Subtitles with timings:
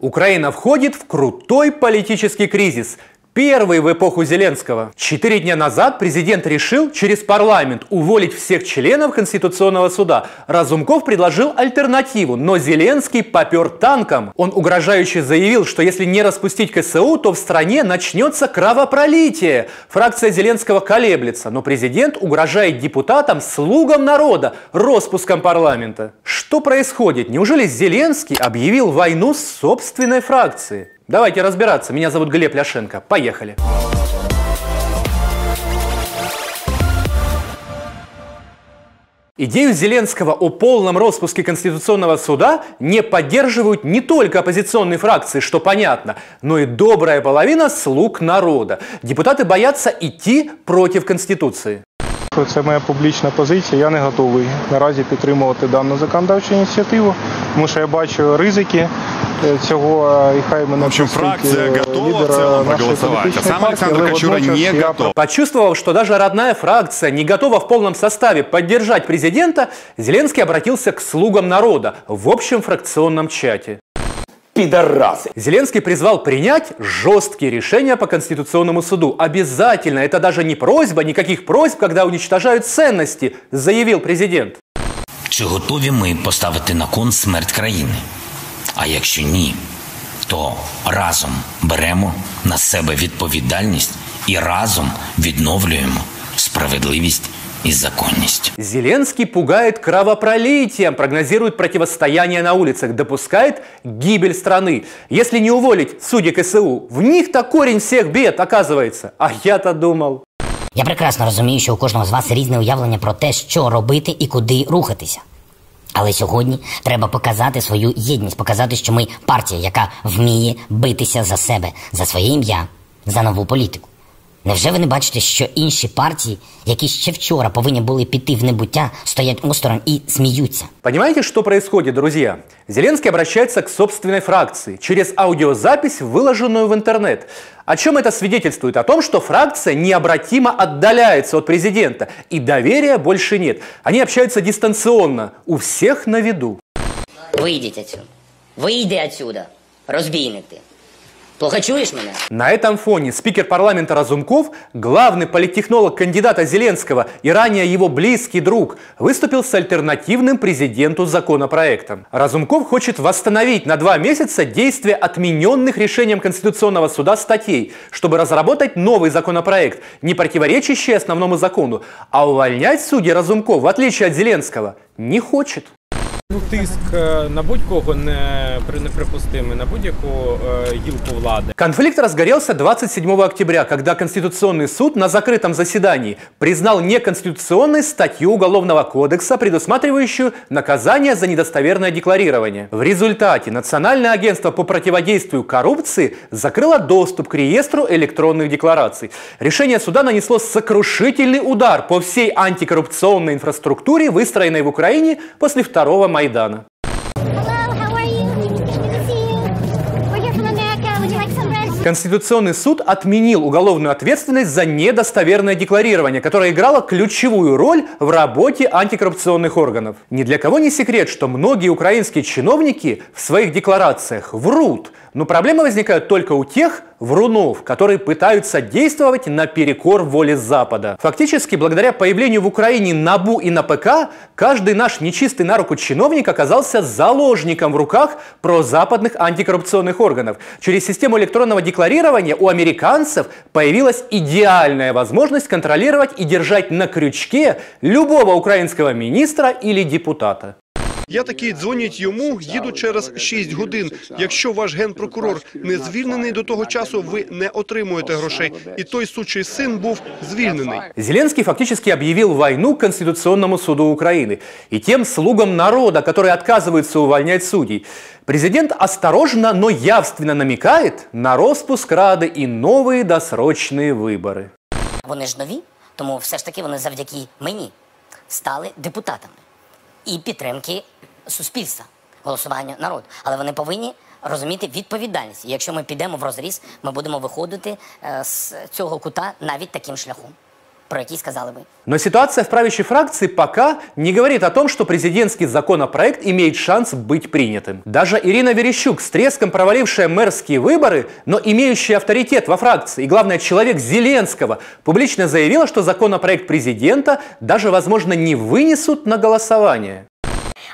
[0.00, 2.96] Украина входит в крутой политический кризис.
[3.42, 4.92] Первый в эпоху Зеленского.
[4.96, 10.26] Четыре дня назад президент решил через парламент уволить всех членов Конституционного суда.
[10.46, 14.34] Разумков предложил альтернативу, но Зеленский попер танком.
[14.36, 19.70] Он угрожающе заявил, что если не распустить КСУ, то в стране начнется кровопролитие.
[19.88, 26.12] Фракция Зеленского колеблется, но президент угрожает депутатам, слугам народа, распуском парламента.
[26.24, 27.30] Что происходит?
[27.30, 30.90] Неужели Зеленский объявил войну собственной фракции?
[31.09, 31.93] Давайте разбираться.
[31.93, 33.01] Меня зовут Глеб Ляшенко.
[33.07, 33.55] Поехали.
[39.37, 46.15] Идею Зеленского о полном распуске Конституционного суда не поддерживают не только оппозиционные фракции, что понятно,
[46.41, 48.79] но и добрая половина слуг народа.
[49.03, 51.81] Депутаты боятся идти против Конституции.
[52.47, 53.81] Це моя публічна позиція.
[53.81, 57.15] Я не готовий наразі підтримувати дану законодавчу ініціативу,
[57.53, 58.89] тому що я бачу ризики е,
[59.67, 60.33] цього.
[60.37, 63.21] І хай мене В общем, простить, фракция е, готова в лідер целом нашої проголосовать, а
[63.21, 65.13] політичної сам партії, Александр але Кочура водночас не я готов.
[65.13, 71.01] Почувствовав, что даже родная фракция не готова в полном составе поддержать президента, Зеленский обратился к
[71.01, 73.79] слугам народа в общем фракционном чате.
[74.55, 75.31] Пидорасы.
[75.35, 79.15] Зеленский призвал принять жесткие решения по Конституционному суду.
[79.19, 84.55] Обязательно, это даже не просьба, никаких просьб, когда уничтожают ценности, заявил президент.
[85.29, 87.95] Чи готові ми поставити на кон смерть країни?
[88.82, 89.54] А якщо ні,
[90.26, 90.54] то
[90.86, 91.30] разом
[91.62, 92.14] беремо
[92.44, 93.90] на себе відповідальність
[94.26, 96.00] і разом відновлюємо
[96.36, 97.30] справедливість
[97.64, 98.52] і законність.
[98.58, 104.84] Зеленский пугает кровопролитием, прогнозирует противостояние на улицах, допускает гибель страны.
[105.10, 109.10] Если не уволить судей КСУ, в них-то корень всех бед оказывается.
[109.18, 110.24] А я-то думал.
[110.74, 114.26] Я прекрасно розумію, що у кожного з вас різне уявлення про те, що робити і
[114.26, 115.20] куди рухатися.
[115.99, 121.71] Але сьогодні треба показати свою єдність, показати, що ми партія, яка вміє битися за себе,
[121.91, 122.67] за своє ім'я,
[123.05, 123.88] за нову політику.
[124.47, 128.91] Невже ви не бачите, що інші партії, які ще вчора повинні були піти в небуття,
[129.03, 130.65] стоять осторонь і сміються?
[130.81, 132.37] Понимаете, что происходит, друзья?
[132.67, 137.27] Зеленский обращается к собственной фракции через аудиозапись, выложенную в интернет.
[137.65, 138.77] О чем это свидетельствует?
[138.77, 143.61] О том, что фракция необратимо отдаляется от президента, и доверия больше нет.
[143.83, 146.59] Они общаются дистанционно, у всех на виду.
[147.33, 148.03] Вийдіть отсюда.
[148.57, 149.45] Вийди отсюда,
[149.87, 150.57] розбійник ти.
[151.40, 152.12] Плохо чуєш мене?
[152.30, 158.76] На этом фоне спикер парламента Разумков, главный политтехнолог кандидата Зеленского и ранее его близкий друг,
[158.98, 162.04] выступил с альтернативным президенту законопроектом.
[162.12, 169.10] Разумков хочет восстановить на два месяца действие отмененных решением Конституционного суда статей, чтобы разработать новый
[169.10, 171.82] законопроект, не противоречащий основному закону.
[172.10, 175.64] А увольнять судьи Разумков, в отличие от Зеленского, не хочет.
[176.32, 176.78] Ну, тиск
[177.28, 180.38] на будь-кого не при- неприпустимий, на будь-яку
[180.86, 181.52] гілку влади.
[181.56, 189.38] Конфликт разгорелся 27 октября, когда Конституционный суд на закрытом заседании признал неконституционной статью Уголовного кодекса,
[189.38, 192.68] предусматривающую наказание за недостоверное декларирование.
[192.70, 199.10] В результате Национальное агентство по противодействию коррупции закрыло доступ к реестру электронных деклараций.
[199.40, 206.66] Решение суда нанесло сокрушительный удар по всей антикоррупционной инфраструктуре, выстроенной в Украине после второго Майдана.
[211.82, 219.56] Конституционный суд отменил уголовную ответственность за недостоверное декларирование, которое играло ключевую роль в работе антикоррупционных
[219.56, 219.96] органов.
[220.10, 224.92] Ни для кого не секрет, что многие украинские чиновники в своих декларациях врут.
[225.14, 230.96] Но проблемы возникают только у тех врунов, которые пытаются действовать наперекор воле Запада.
[231.00, 236.82] Фактически, благодаря появлению в Украине НАБУ и НАПК, каждый наш нечистый на руку чиновник оказался
[236.82, 240.36] заложником в руках прозападных антикоррупционных органов.
[240.60, 248.34] Через систему электронного декларирования у американцев появилась идеальная возможность контролировать и держать на крючке любого
[248.34, 250.56] украинского министра или депутата.
[251.09, 253.91] Я такий дзвонять йому, їду через 6 годин.
[254.19, 258.53] Якщо ваш генпрокурор не звільнений до того часу, ви не отримуєте грошей.
[258.77, 260.79] І той сучий син був звільнений.
[260.97, 264.39] Зеленский фактически объявил войну Конституционному суду Украины
[264.73, 267.85] и тем слугам народа, которые отказываются увольнять судей.
[268.25, 274.49] Президент осторожно, но явственно намекает на распуск Рады и новые досрочные выборы.
[275.07, 275.59] Вони ж нові,
[275.95, 277.71] тому все ж таки вони завдяки мені
[278.27, 279.33] стали депутатами
[280.05, 280.83] і підтримки
[281.27, 281.85] суспільства,
[282.23, 283.03] голосування народу.
[283.23, 285.45] Але вони повинні розуміти відповідальність.
[285.45, 289.97] І якщо ми підемо в розріз, ми будемо виходити е, з цього кута навіть таким
[289.97, 290.33] шляхом.
[290.87, 291.61] про які сказали ви.
[291.85, 296.93] Но ситуация в правящей фракции пока не говорит о том, что президентский законопроект имеет шанс
[296.93, 297.81] быть принятым.
[297.85, 303.37] Даже Ирина Верещук, с треском провалившая мэрские выборы, но имеющая авторитет во фракции, и главное,
[303.39, 310.07] человек Зеленского, публично заявила, что законопроект президента даже, возможно, не вынесут на голосование.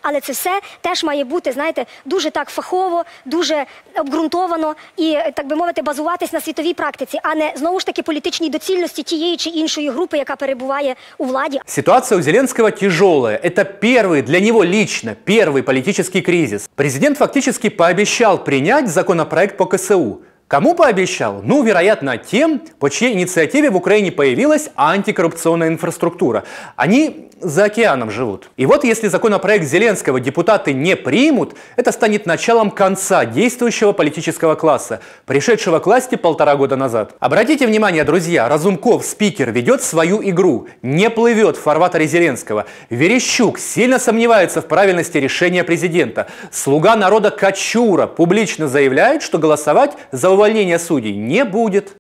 [0.05, 3.65] Але це все теж має бути, знаєте, дуже так фахово, дуже
[3.99, 8.49] обґрунтовано і, так би мовити, базуватись на світовій практиці, а не знову ж таки політичній
[8.49, 11.59] доцільності тієї чи іншої групи, яка перебуває у владі.
[11.65, 13.38] Ситуация у Зеленского тяжелая.
[13.38, 16.69] Это первый, для него лично, первый политический кризис.
[16.75, 20.21] Президент фактически пообещал принять законопроект по КСУ.
[20.48, 21.40] Кому пообещал?
[21.43, 26.44] Ну, вероятно, тем, по чьей инициативе в Украине появилась антикоррупционная инфраструктура.
[26.76, 28.48] Они за океаном живут.
[28.56, 35.00] И вот если законопроект Зеленского депутаты не примут, это станет началом конца действующего политического класса,
[35.26, 37.14] пришедшего к власти полтора года назад.
[37.20, 42.66] Обратите внимание, друзья, Разумков, спикер, ведет свою игру, не плывет в фарватере Зеленского.
[42.88, 46.28] Верещук сильно сомневается в правильности решения президента.
[46.50, 51.96] Слуга народа Качура публично заявляет, что голосовать за увольнение судей не будет.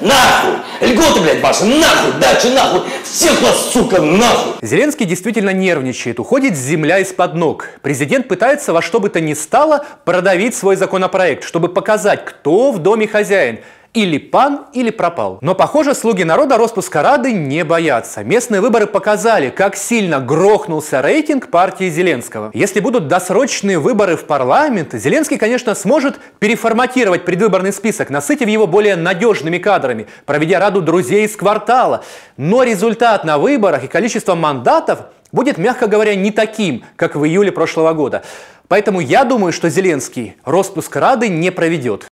[0.00, 0.58] Нахуй!
[0.80, 2.12] Льготы, блядь, ваши, нахуй!
[2.20, 2.82] Дачи, нахуй!
[3.02, 4.54] Всех вас, сука, нахуй!
[4.62, 7.70] Зеленский действительно нервничает, уходит земля из-под ног.
[7.82, 12.78] Президент пытается во что бы то ни стало продавить свой законопроект, чтобы показать, кто в
[12.78, 13.58] доме хозяин.
[13.94, 15.38] Или пан, или пропал.
[15.40, 18.22] Но, похоже, слуги народа распуска Рады не боятся.
[18.22, 22.50] Местные выборы показали, как сильно грохнулся рейтинг партии Зеленского.
[22.52, 28.94] Если будут досрочные выборы в парламент, Зеленский, конечно, сможет переформатировать предвыборный список, насытив его более
[28.94, 32.04] надежными кадрами, проведя Раду друзей из квартала.
[32.36, 35.00] Но результат на выборах и количество мандатов
[35.32, 38.22] будет, мягко говоря, не таким, как в июле прошлого года.
[38.68, 42.06] Поэтому я думаю, что Зеленский распуск Рады не проведет.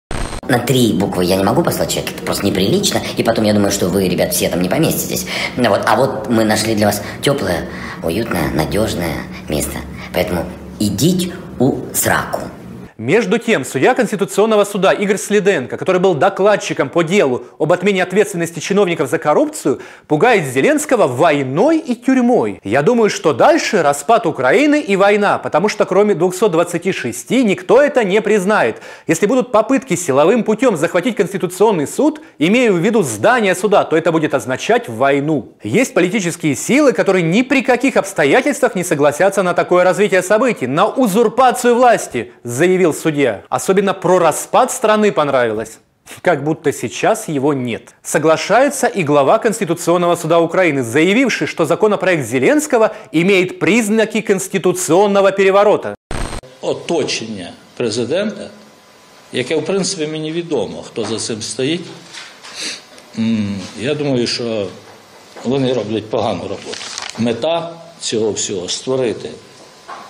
[0.48, 3.00] На три буквы я не могу послать человека, это просто неприлично.
[3.18, 5.26] И потом я думаю, что вы, ребят, все там не поместитесь.
[5.58, 7.68] Ну вот, а вот мы нашли для вас теплое,
[8.04, 9.16] уютное, надежное
[9.50, 9.78] место.
[10.14, 10.46] Поэтому
[10.80, 12.42] идите у сраку.
[12.98, 18.62] Между тем, судья Конституционного суда Игорь Следенко, который был докладчиком по делу об отмене ответственности
[18.62, 22.62] чиновников за коррупцию, пугает Зеленского войной и тюрьмой.
[22.64, 28.22] Я думаю, что дальше распад Украины и война, потому что кроме 226 никто это не
[28.22, 28.82] признает.
[29.08, 34.14] Если будут попытки силовым путем захватить Конституционный суд, имея в виду здание суда, то это
[34.14, 35.58] будет означать войну.
[35.64, 40.88] Есть политические силы, которые ни при каких обстоятельствах не согласятся на такое развитие событий, на
[40.88, 43.43] узурпацию власти, заявил судья.
[43.49, 45.79] Особенно про распад страны понравилось.
[46.23, 47.95] Как будто сейчас его нет.
[48.03, 55.95] Соглашается и глава Конституционного суда Украины, заявивший, что законопроект Зеленского имеет признаки конституционного переворота.
[56.63, 58.51] оточення президента,
[59.33, 61.87] яке, в принципі, мені відомо, хто за цим стоїть.
[63.19, 64.67] М, Я думаю, що
[65.45, 66.79] вони роблять погану роботу.
[67.19, 69.31] Мета цього всього створити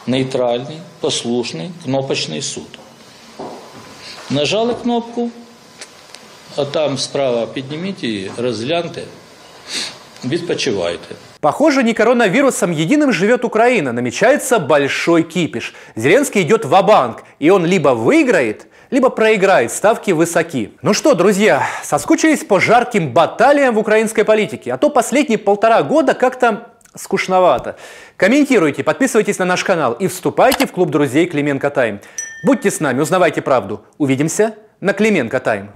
[0.07, 2.79] нейтральний, послушний, кнопочний суд.
[4.31, 5.31] Нажали кнопку,
[6.57, 9.03] а там справа підніміть її, розгляньте,
[10.25, 11.15] відпочивайте.
[11.41, 13.93] Похоже, не коронавирусом единым живет Украина.
[13.93, 15.75] Намечается большой кипиш.
[15.97, 20.73] Зеленский идет в банк и он либо выиграет, либо проиграет, ставки высоки.
[20.83, 24.75] Ну что, друзья, соскучились по жарким баталиям в украинской политике?
[24.75, 27.76] А то последние полтора года как-то скучновато.
[28.18, 32.00] Комментируйте, подписывайтесь на наш канал и вступайте в клуб друзей Клименко Тайм.
[32.46, 33.84] Будьте с нами, узнавайте правду.
[33.98, 35.72] Увидимся на Клименко Тайм.